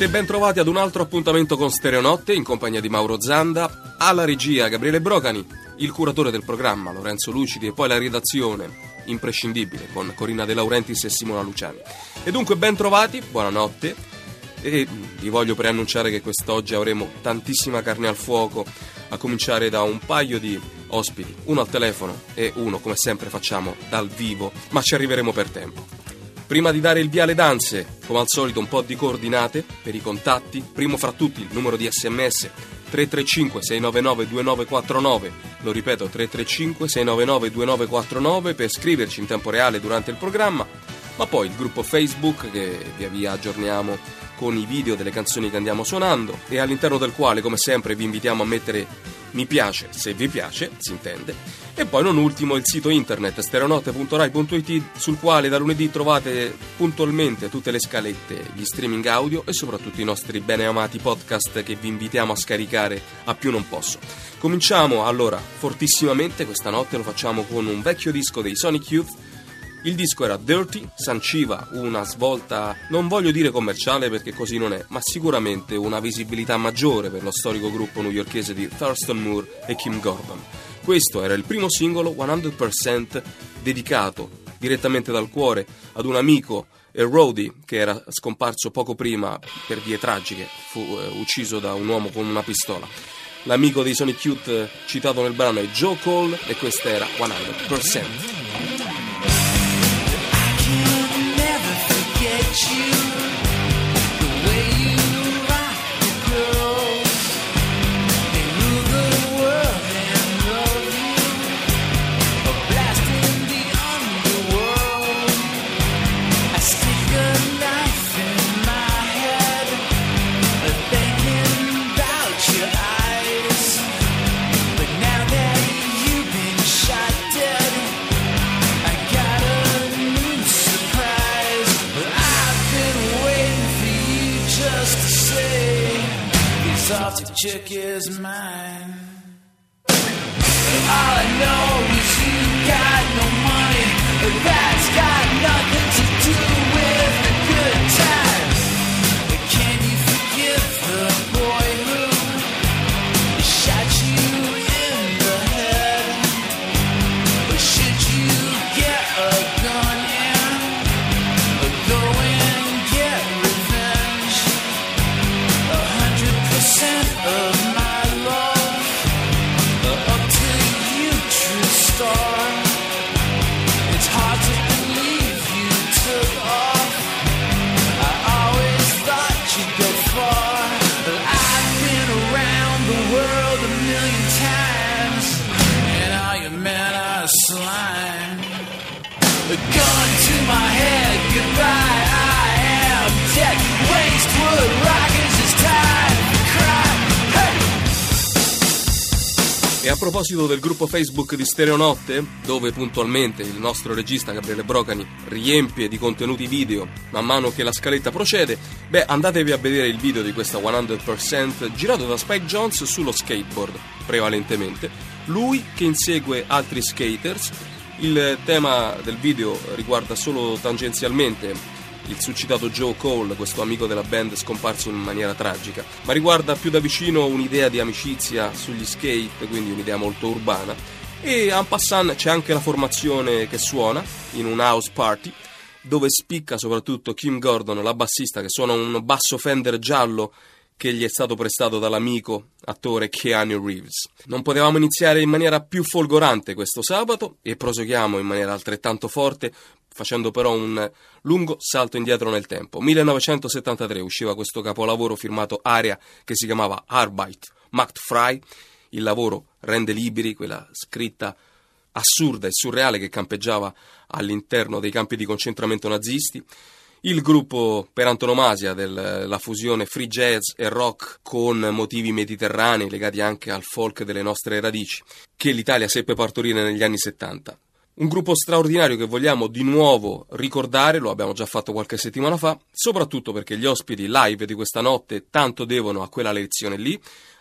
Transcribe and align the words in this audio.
E 0.00 0.08
ben 0.08 0.26
ad 0.30 0.66
un 0.66 0.78
altro 0.78 1.02
appuntamento 1.02 1.58
con 1.58 1.70
Stereonotte 1.70 2.32
in 2.32 2.42
compagnia 2.42 2.80
di 2.80 2.88
Mauro 2.88 3.20
Zanda, 3.20 3.96
alla 3.98 4.24
regia 4.24 4.66
Gabriele 4.68 5.02
Brocani, 5.02 5.46
il 5.76 5.92
curatore 5.92 6.30
del 6.30 6.42
programma 6.42 6.90
Lorenzo 6.90 7.30
Lucidi 7.30 7.66
e 7.66 7.74
poi 7.74 7.88
la 7.88 7.98
redazione 7.98 8.70
imprescindibile 9.04 9.88
con 9.92 10.10
Corina 10.14 10.46
De 10.46 10.54
Laurentiis 10.54 11.04
e 11.04 11.10
Simona 11.10 11.42
Luciani. 11.42 11.80
E 12.24 12.30
dunque 12.30 12.56
ben 12.56 12.76
trovati, 12.76 13.20
buonanotte 13.20 13.94
e 14.62 14.88
vi 15.18 15.28
voglio 15.28 15.54
preannunciare 15.54 16.10
che 16.10 16.22
quest'oggi 16.22 16.74
avremo 16.74 17.06
tantissima 17.20 17.82
carne 17.82 18.08
al 18.08 18.16
fuoco, 18.16 18.64
a 19.10 19.18
cominciare 19.18 19.68
da 19.68 19.82
un 19.82 19.98
paio 19.98 20.38
di 20.38 20.58
ospiti, 20.86 21.34
uno 21.44 21.60
al 21.60 21.68
telefono 21.68 22.22
e 22.32 22.52
uno 22.56 22.78
come 22.78 22.96
sempre 22.96 23.28
facciamo 23.28 23.76
dal 23.90 24.08
vivo, 24.08 24.50
ma 24.70 24.80
ci 24.80 24.94
arriveremo 24.94 25.30
per 25.30 25.50
tempo. 25.50 25.99
Prima 26.50 26.72
di 26.72 26.80
dare 26.80 26.98
il 26.98 27.08
via 27.08 27.22
alle 27.22 27.36
danze, 27.36 27.86
come 28.04 28.18
al 28.18 28.26
solito 28.26 28.58
un 28.58 28.66
po' 28.66 28.82
di 28.82 28.96
coordinate 28.96 29.64
per 29.84 29.94
i 29.94 30.02
contatti, 30.02 30.60
primo 30.60 30.96
fra 30.96 31.12
tutti 31.12 31.42
il 31.42 31.48
numero 31.52 31.76
di 31.76 31.88
sms 31.88 32.50
335 32.90 33.62
699 33.62 34.26
2949, 34.26 35.32
lo 35.60 35.70
ripeto 35.70 36.06
335 36.06 36.88
699 36.88 37.50
2949 37.52 38.54
per 38.54 38.68
scriverci 38.68 39.20
in 39.20 39.26
tempo 39.26 39.50
reale 39.50 39.78
durante 39.78 40.10
il 40.10 40.16
programma, 40.16 40.66
ma 41.14 41.26
poi 41.26 41.46
il 41.46 41.54
gruppo 41.54 41.84
Facebook 41.84 42.50
che 42.50 42.84
via 42.96 43.08
via 43.08 43.30
aggiorniamo 43.30 43.96
con 44.34 44.56
i 44.56 44.66
video 44.66 44.96
delle 44.96 45.12
canzoni 45.12 45.50
che 45.50 45.56
andiamo 45.56 45.84
suonando 45.84 46.36
e 46.48 46.58
all'interno 46.58 46.98
del 46.98 47.12
quale 47.12 47.42
come 47.42 47.58
sempre 47.58 47.94
vi 47.94 48.02
invitiamo 48.02 48.42
a 48.42 48.46
mettere 48.46 48.88
mi 49.32 49.46
piace 49.46 49.88
se 49.90 50.14
vi 50.14 50.28
piace, 50.28 50.70
si 50.78 50.92
intende, 50.92 51.34
e 51.74 51.86
poi 51.86 52.02
non 52.02 52.16
ultimo 52.16 52.56
il 52.56 52.62
sito 52.64 52.88
internet 52.88 53.40
stereonotte.rai.it 53.40 54.82
sul 54.96 55.18
quale 55.18 55.48
da 55.48 55.58
lunedì 55.58 55.90
trovate 55.90 56.56
puntualmente 56.76 57.48
tutte 57.48 57.70
le 57.70 57.80
scalette, 57.80 58.50
gli 58.54 58.64
streaming 58.64 59.06
audio 59.06 59.44
e 59.46 59.52
soprattutto 59.52 60.00
i 60.00 60.04
nostri 60.04 60.40
bene 60.40 60.66
amati 60.66 60.98
podcast 60.98 61.62
che 61.62 61.74
vi 61.74 61.88
invitiamo 61.88 62.32
a 62.32 62.36
scaricare 62.36 63.00
a 63.24 63.34
più 63.34 63.50
non 63.50 63.66
posso. 63.68 63.98
Cominciamo 64.38 65.06
allora 65.06 65.38
fortissimamente 65.38 66.44
questa 66.46 66.70
notte, 66.70 66.96
lo 66.96 67.02
facciamo 67.02 67.44
con 67.44 67.66
un 67.66 67.82
vecchio 67.82 68.12
disco 68.12 68.40
dei 68.42 68.56
Sonic 68.56 68.90
Youth 68.90 69.29
il 69.84 69.94
disco 69.94 70.24
era 70.24 70.36
Dirty, 70.36 70.86
sanciva 70.94 71.68
una 71.72 72.04
svolta, 72.04 72.76
non 72.90 73.08
voglio 73.08 73.30
dire 73.30 73.50
commerciale 73.50 74.10
perché 74.10 74.34
così 74.34 74.58
non 74.58 74.74
è, 74.74 74.84
ma 74.88 75.00
sicuramente 75.02 75.74
una 75.74 76.00
visibilità 76.00 76.56
maggiore 76.56 77.08
per 77.08 77.22
lo 77.22 77.30
storico 77.30 77.70
gruppo 77.70 78.02
newyorkese 78.02 78.52
di 78.52 78.68
Thurston 78.68 79.18
Moore 79.18 79.62
e 79.66 79.76
Kim 79.76 80.00
Gordon. 80.00 80.38
Questo 80.82 81.22
era 81.22 81.34
il 81.34 81.44
primo 81.44 81.70
singolo 81.70 82.10
100% 82.10 83.22
dedicato 83.62 84.38
direttamente 84.58 85.12
dal 85.12 85.30
cuore 85.30 85.66
ad 85.92 86.04
un 86.04 86.16
amico 86.16 86.66
e 86.92 87.02
Roddy, 87.02 87.52
che 87.64 87.76
era 87.76 88.02
scomparso 88.08 88.70
poco 88.70 88.94
prima 88.94 89.38
per 89.66 89.80
vie 89.80 89.98
tragiche, 89.98 90.46
fu 90.70 90.80
eh, 90.80 91.06
ucciso 91.18 91.58
da 91.58 91.72
un 91.72 91.88
uomo 91.88 92.10
con 92.10 92.26
una 92.26 92.42
pistola. 92.42 92.86
L'amico 93.44 93.82
dei 93.82 93.94
Sonic 93.94 94.22
Youth 94.24 94.68
citato 94.86 95.22
nel 95.22 95.32
brano 95.32 95.60
è 95.60 95.66
Joe 95.68 95.96
Cole 96.02 96.38
e 96.46 96.56
questa 96.56 96.90
era 96.90 97.06
100%. 97.06 98.49
E 199.90 199.92
a 199.92 199.96
proposito 199.96 200.46
del 200.46 200.60
gruppo 200.60 200.86
Facebook 200.86 201.34
di 201.34 201.44
Stereonotte, 201.44 202.24
dove 202.44 202.70
puntualmente 202.70 203.42
il 203.42 203.58
nostro 203.58 203.92
regista 203.92 204.30
Gabriele 204.30 204.62
Brocani 204.62 205.04
riempie 205.24 205.88
di 205.88 205.98
contenuti 205.98 206.46
video 206.46 206.86
man 207.10 207.24
mano 207.24 207.50
che 207.50 207.64
la 207.64 207.72
scaletta 207.72 208.12
procede, 208.12 208.56
beh 208.88 209.06
andatevi 209.06 209.50
a 209.50 209.56
vedere 209.56 209.88
il 209.88 209.98
video 209.98 210.22
di 210.22 210.32
questa 210.32 210.58
100% 210.58 211.74
girato 211.74 212.06
da 212.06 212.16
Spike 212.16 212.44
Jones 212.44 212.84
sullo 212.84 213.10
skateboard, 213.10 213.76
prevalentemente, 214.06 214.88
lui 215.24 215.64
che 215.74 215.82
insegue 215.82 216.44
altri 216.46 216.82
skaters. 216.82 217.50
Il 217.98 218.38
tema 218.44 218.94
del 219.02 219.16
video 219.16 219.58
riguarda 219.74 220.14
solo 220.14 220.56
tangenzialmente 220.62 221.79
il 222.10 222.20
suscitato 222.20 222.70
Joe 222.70 222.96
Cole, 222.96 223.34
questo 223.34 223.62
amico 223.62 223.86
della 223.86 224.02
band 224.02 224.34
scomparso 224.34 224.88
in 224.88 224.96
maniera 224.96 225.34
tragica, 225.34 225.84
ma 226.02 226.12
riguarda 226.12 226.56
più 226.56 226.70
da 226.70 226.80
vicino 226.80 227.26
un'idea 227.26 227.68
di 227.68 227.78
amicizia 227.78 228.52
sugli 228.52 228.84
skate, 228.84 229.46
quindi 229.48 229.70
un'idea 229.70 229.96
molto 229.96 230.28
urbana. 230.28 230.74
E 231.22 231.48
en 231.50 231.66
passant 231.68 232.14
c'è 232.14 232.30
anche 232.30 232.52
la 232.52 232.60
formazione 232.60 233.46
che 233.46 233.58
suona 233.58 234.02
in 234.32 234.46
un 234.46 234.58
house 234.58 234.90
party, 234.92 235.32
dove 235.82 236.08
spicca 236.10 236.58
soprattutto 236.58 237.14
Kim 237.14 237.38
Gordon, 237.38 237.82
la 237.82 237.94
bassista, 237.94 238.40
che 238.40 238.48
suona 238.48 238.72
un 238.72 239.00
basso 239.04 239.38
Fender 239.38 239.78
giallo 239.78 240.32
che 240.80 240.94
gli 240.94 241.04
è 241.04 241.08
stato 241.08 241.34
prestato 241.34 241.78
dall'amico 241.78 242.52
attore 242.64 243.10
Keanu 243.10 243.62
Reeves. 243.62 244.08
Non 244.24 244.40
potevamo 244.40 244.78
iniziare 244.78 245.20
in 245.20 245.28
maniera 245.28 245.60
più 245.60 245.84
folgorante 245.84 246.54
questo 246.54 246.82
sabato 246.82 247.36
e 247.42 247.54
proseguiamo 247.54 248.18
in 248.18 248.24
maniera 248.24 248.54
altrettanto 248.54 249.06
forte 249.06 249.52
facendo 249.92 250.30
però 250.30 250.52
un 250.52 250.90
lungo 251.22 251.56
salto 251.58 251.96
indietro 251.96 252.30
nel 252.30 252.46
tempo. 252.46 252.80
1973 252.80 254.00
usciva 254.00 254.34
questo 254.34 254.60
capolavoro 254.60 255.16
firmato 255.16 255.60
Aria 255.62 255.98
che 256.24 256.34
si 256.34 256.46
chiamava 256.46 256.84
Arbeit 256.86 257.58
macht 257.70 257.98
frei, 257.98 258.40
il 258.90 259.02
lavoro 259.02 259.46
rende 259.60 259.92
liberi, 259.92 260.34
quella 260.34 260.68
scritta 260.72 261.36
assurda 261.92 262.46
e 262.46 262.52
surreale 262.52 262.98
che 262.98 263.08
campeggiava 263.08 263.72
all'interno 264.08 264.80
dei 264.80 264.90
campi 264.90 265.16
di 265.16 265.24
concentramento 265.24 265.88
nazisti. 265.88 266.42
Il 267.02 267.22
gruppo 267.22 267.88
per 267.90 268.06
antonomasia 268.06 268.74
della 268.74 269.38
fusione 269.38 269.86
free 269.86 270.06
jazz 270.06 270.52
e 270.54 270.68
rock 270.68 271.20
con 271.22 271.58
motivi 271.72 272.12
mediterranei 272.12 272.90
legati 272.90 273.22
anche 273.22 273.50
al 273.50 273.62
folk 273.62 274.02
delle 274.02 274.22
nostre 274.22 274.60
radici, 274.60 275.02
che 275.34 275.52
l'Italia 275.52 275.88
seppe 275.88 276.14
partorire 276.14 276.62
negli 276.62 276.82
anni 276.82 276.98
70. 276.98 277.58
Un 278.00 278.08
gruppo 278.08 278.34
straordinario 278.34 278.96
che 278.96 279.04
vogliamo 279.04 279.46
di 279.46 279.62
nuovo 279.62 280.24
ricordare, 280.30 280.98
lo 280.98 281.10
abbiamo 281.10 281.34
già 281.34 281.44
fatto 281.44 281.72
qualche 281.72 281.98
settimana 281.98 282.38
fa, 282.38 282.58
soprattutto 282.72 283.30
perché 283.30 283.58
gli 283.58 283.66
ospiti 283.66 284.08
live 284.08 284.46
di 284.46 284.54
questa 284.54 284.80
notte 284.80 285.26
tanto 285.28 285.66
devono 285.66 286.00
a 286.00 286.08
quella 286.08 286.32
lezione 286.32 286.78
lì. 286.78 286.98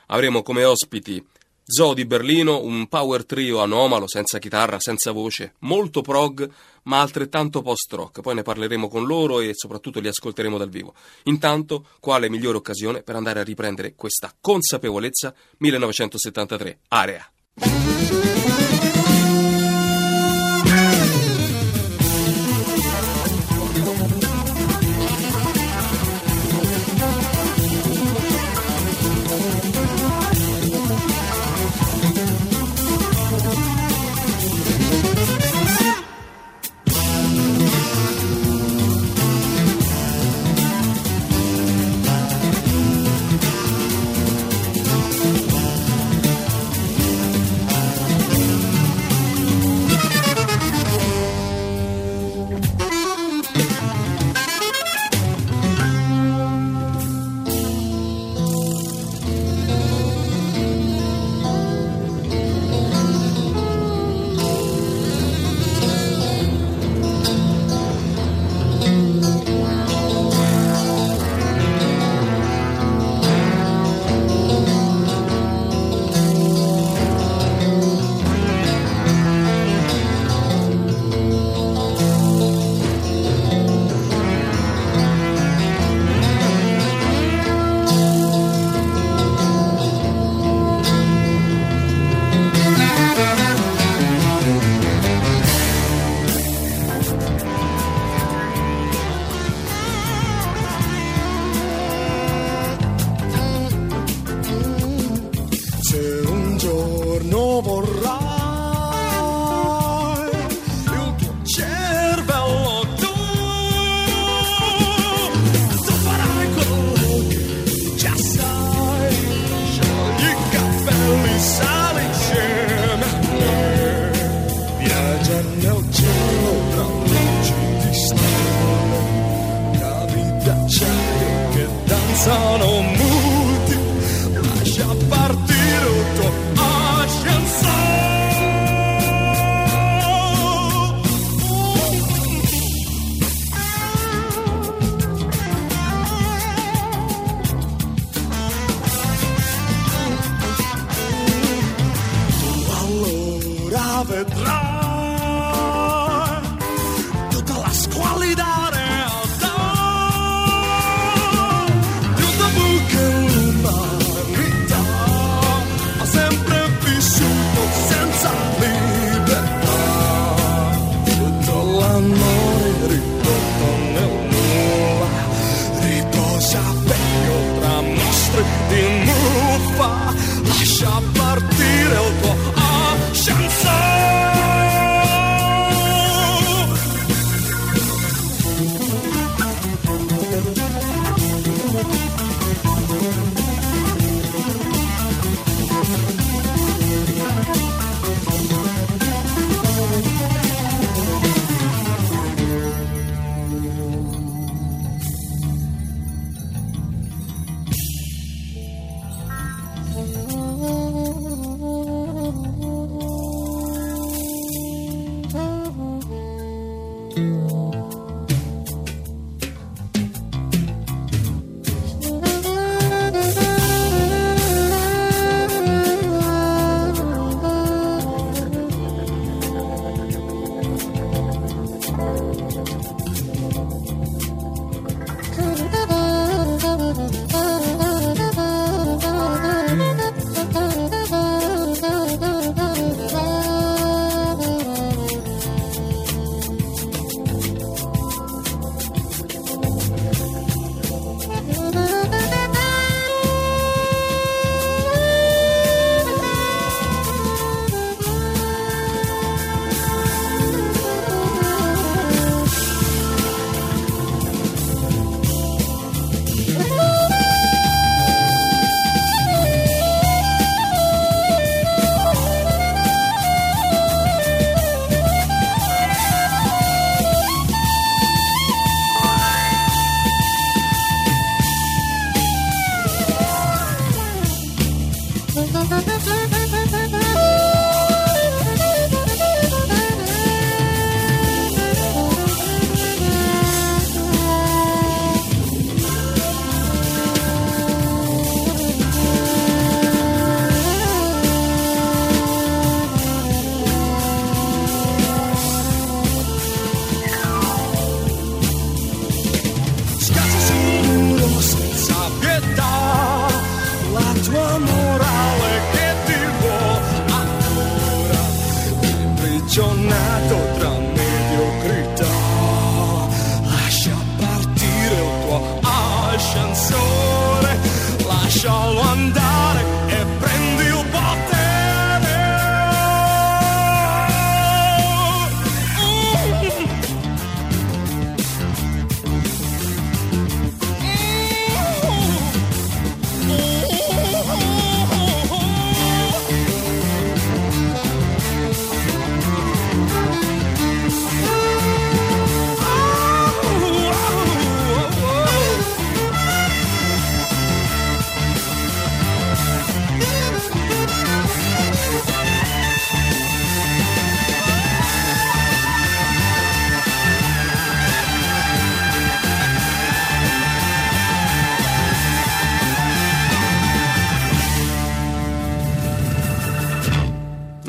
Avremo 0.07 0.43
come 0.43 0.65
ospiti 0.65 1.25
Zoo 1.63 1.93
di 1.93 2.03
Berlino, 2.03 2.61
un 2.61 2.89
power 2.89 3.25
trio 3.25 3.61
anomalo, 3.61 4.05
senza 4.05 4.37
chitarra, 4.37 4.81
senza 4.81 5.13
voce, 5.13 5.53
molto 5.59 6.01
prog, 6.01 6.51
ma 6.83 6.99
altrettanto 6.99 7.61
post-rock. 7.61 8.19
Poi 8.19 8.35
ne 8.35 8.41
parleremo 8.41 8.89
con 8.89 9.05
loro 9.05 9.39
e 9.39 9.51
soprattutto 9.53 10.01
li 10.01 10.09
ascolteremo 10.09 10.57
dal 10.57 10.69
vivo. 10.69 10.93
Intanto, 11.23 11.85
quale 12.01 12.29
migliore 12.29 12.57
occasione 12.57 13.01
per 13.01 13.15
andare 13.15 13.39
a 13.39 13.43
riprendere 13.43 13.95
questa 13.95 14.35
consapevolezza 14.37 15.33
1973, 15.59 16.79
Area. 16.89 17.31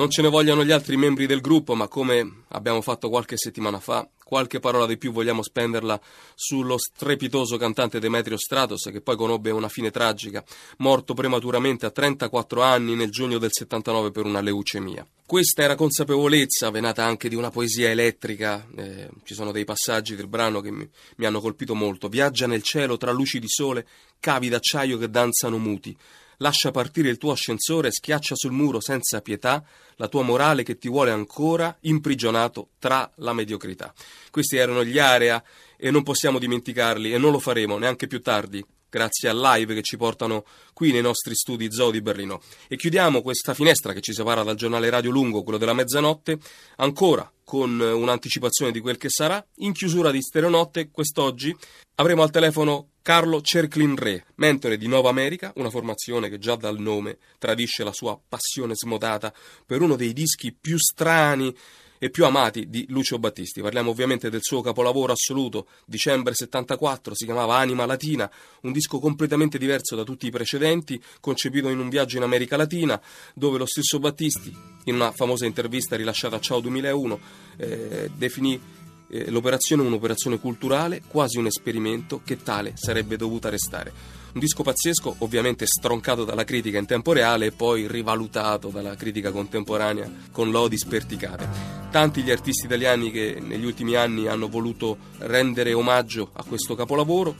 Non 0.00 0.08
ce 0.08 0.22
ne 0.22 0.28
vogliano 0.28 0.64
gli 0.64 0.70
altri 0.70 0.96
membri 0.96 1.26
del 1.26 1.42
gruppo, 1.42 1.74
ma 1.74 1.86
come 1.86 2.44
abbiamo 2.48 2.80
fatto 2.80 3.10
qualche 3.10 3.36
settimana 3.36 3.80
fa, 3.80 4.08
qualche 4.24 4.58
parola 4.58 4.86
di 4.86 4.96
più 4.96 5.12
vogliamo 5.12 5.42
spenderla 5.42 6.00
sullo 6.34 6.78
strepitoso 6.78 7.58
cantante 7.58 8.00
Demetrio 8.00 8.38
Stratos, 8.38 8.88
che 8.90 9.02
poi 9.02 9.14
conobbe 9.16 9.50
una 9.50 9.68
fine 9.68 9.90
tragica, 9.90 10.42
morto 10.78 11.12
prematuramente 11.12 11.84
a 11.84 11.90
34 11.90 12.62
anni 12.62 12.94
nel 12.94 13.10
giugno 13.10 13.36
del 13.36 13.50
79 13.52 14.10
per 14.10 14.24
una 14.24 14.40
leucemia. 14.40 15.06
Questa 15.26 15.64
era 15.64 15.74
consapevolezza, 15.74 16.70
venata 16.70 17.04
anche 17.04 17.28
di 17.28 17.34
una 17.34 17.50
poesia 17.50 17.90
elettrica, 17.90 18.66
eh, 18.78 19.10
ci 19.24 19.34
sono 19.34 19.52
dei 19.52 19.66
passaggi 19.66 20.16
del 20.16 20.28
brano 20.28 20.62
che 20.62 20.70
mi, 20.70 20.88
mi 21.16 21.26
hanno 21.26 21.42
colpito 21.42 21.74
molto. 21.74 22.08
Viaggia 22.08 22.46
nel 22.46 22.62
cielo 22.62 22.96
tra 22.96 23.12
luci 23.12 23.38
di 23.38 23.48
sole, 23.48 23.86
cavi 24.18 24.48
d'acciaio 24.48 24.96
che 24.96 25.10
danzano 25.10 25.58
muti 25.58 25.94
lascia 26.40 26.70
partire 26.70 27.08
il 27.08 27.18
tuo 27.18 27.32
ascensore, 27.32 27.90
schiaccia 27.90 28.34
sul 28.34 28.52
muro 28.52 28.80
senza 28.80 29.20
pietà 29.20 29.64
la 29.96 30.08
tua 30.08 30.22
morale 30.22 30.62
che 30.62 30.76
ti 30.76 30.88
vuole 30.88 31.10
ancora 31.10 31.76
imprigionato 31.80 32.70
tra 32.78 33.10
la 33.16 33.32
mediocrità. 33.32 33.92
Questi 34.30 34.56
erano 34.56 34.84
gli 34.84 34.98
area 34.98 35.42
e 35.76 35.90
non 35.90 36.02
possiamo 36.02 36.38
dimenticarli 36.38 37.12
e 37.12 37.18
non 37.18 37.32
lo 37.32 37.38
faremo 37.38 37.78
neanche 37.78 38.06
più 38.06 38.20
tardi 38.20 38.64
grazie 38.90 39.28
al 39.28 39.38
live 39.38 39.74
che 39.74 39.82
ci 39.82 39.96
portano 39.96 40.44
qui 40.74 40.92
nei 40.92 41.00
nostri 41.00 41.34
studi 41.34 41.72
Zoo 41.72 41.90
di 41.90 42.02
Berlino. 42.02 42.42
E 42.68 42.76
chiudiamo 42.76 43.22
questa 43.22 43.54
finestra 43.54 43.92
che 43.92 44.00
ci 44.00 44.12
separa 44.12 44.42
dal 44.42 44.56
giornale 44.56 44.90
radio 44.90 45.10
lungo, 45.10 45.42
quello 45.42 45.58
della 45.58 45.72
mezzanotte, 45.72 46.38
ancora 46.76 47.30
con 47.44 47.80
un'anticipazione 47.80 48.72
di 48.72 48.80
quel 48.80 48.96
che 48.96 49.08
sarà. 49.08 49.44
In 49.56 49.72
chiusura 49.72 50.10
di 50.10 50.20
Stereonotte, 50.20 50.90
quest'oggi 50.90 51.56
avremo 51.96 52.22
al 52.22 52.30
telefono 52.30 52.90
Carlo 53.02 53.40
Cerclin 53.40 53.96
Re, 53.96 54.26
mentore 54.36 54.76
di 54.76 54.86
Nova 54.86 55.08
America, 55.08 55.52
una 55.56 55.70
formazione 55.70 56.28
che 56.28 56.38
già 56.38 56.54
dal 56.54 56.78
nome 56.78 57.18
tradisce 57.38 57.82
la 57.82 57.92
sua 57.92 58.18
passione 58.28 58.74
smodata 58.74 59.32
per 59.64 59.80
uno 59.80 59.96
dei 59.96 60.12
dischi 60.12 60.52
più 60.52 60.76
strani 60.78 61.54
e 62.02 62.08
più 62.08 62.24
amati 62.24 62.70
di 62.70 62.86
Lucio 62.88 63.18
Battisti. 63.18 63.60
Parliamo 63.60 63.90
ovviamente 63.90 64.30
del 64.30 64.40
suo 64.42 64.62
capolavoro 64.62 65.12
assoluto, 65.12 65.66
dicembre 65.84 66.32
74, 66.34 67.14
si 67.14 67.26
chiamava 67.26 67.58
Anima 67.58 67.84
Latina, 67.84 68.28
un 68.62 68.72
disco 68.72 68.98
completamente 68.98 69.58
diverso 69.58 69.94
da 69.94 70.02
tutti 70.02 70.26
i 70.26 70.30
precedenti, 70.30 71.00
concepito 71.20 71.68
in 71.68 71.78
un 71.78 71.90
viaggio 71.90 72.16
in 72.16 72.22
America 72.22 72.56
Latina, 72.56 72.98
dove 73.34 73.58
lo 73.58 73.66
stesso 73.66 73.98
Battisti, 73.98 74.56
in 74.84 74.94
una 74.94 75.12
famosa 75.12 75.44
intervista 75.44 75.94
rilasciata 75.94 76.36
a 76.36 76.40
Ciao 76.40 76.60
2001, 76.60 77.20
eh, 77.58 78.10
definì 78.16 78.58
eh, 79.10 79.30
l'operazione 79.30 79.82
un'operazione 79.82 80.38
culturale, 80.40 81.02
quasi 81.06 81.36
un 81.36 81.46
esperimento 81.46 82.22
che 82.24 82.38
tale 82.42 82.72
sarebbe 82.76 83.18
dovuta 83.18 83.50
restare. 83.50 84.19
Un 84.32 84.40
disco 84.40 84.62
pazzesco, 84.62 85.16
ovviamente 85.18 85.66
stroncato 85.66 86.24
dalla 86.24 86.44
critica 86.44 86.78
in 86.78 86.86
tempo 86.86 87.12
reale 87.12 87.46
e 87.46 87.52
poi 87.52 87.88
rivalutato 87.88 88.68
dalla 88.68 88.94
critica 88.94 89.32
contemporanea 89.32 90.08
con 90.30 90.50
lodi 90.50 90.78
sperticate. 90.78 91.48
Tanti 91.90 92.22
gli 92.22 92.30
artisti 92.30 92.66
italiani 92.66 93.10
che 93.10 93.38
negli 93.40 93.64
ultimi 93.64 93.96
anni 93.96 94.28
hanno 94.28 94.48
voluto 94.48 94.96
rendere 95.18 95.72
omaggio 95.72 96.30
a 96.32 96.44
questo 96.44 96.76
capolavoro. 96.76 97.34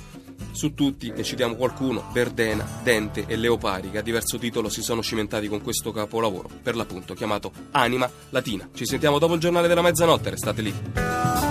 Su 0.50 0.74
tutti 0.74 1.12
ne 1.12 1.22
citiamo 1.22 1.54
qualcuno, 1.54 2.10
Verdena, 2.12 2.66
Dente 2.82 3.24
e 3.26 3.36
Leopari, 3.36 3.90
che 3.90 3.98
a 3.98 4.02
diverso 4.02 4.36
titolo 4.36 4.68
si 4.68 4.82
sono 4.82 5.00
cimentati 5.00 5.46
con 5.46 5.62
questo 5.62 5.92
capolavoro, 5.92 6.50
per 6.60 6.74
l'appunto 6.74 7.14
chiamato 7.14 7.52
Anima 7.70 8.10
Latina. 8.30 8.68
Ci 8.74 8.84
sentiamo 8.84 9.20
dopo 9.20 9.34
il 9.34 9.40
giornale 9.40 9.68
della 9.68 9.82
mezzanotte, 9.82 10.30
restate 10.30 10.62
lì. 10.62 11.49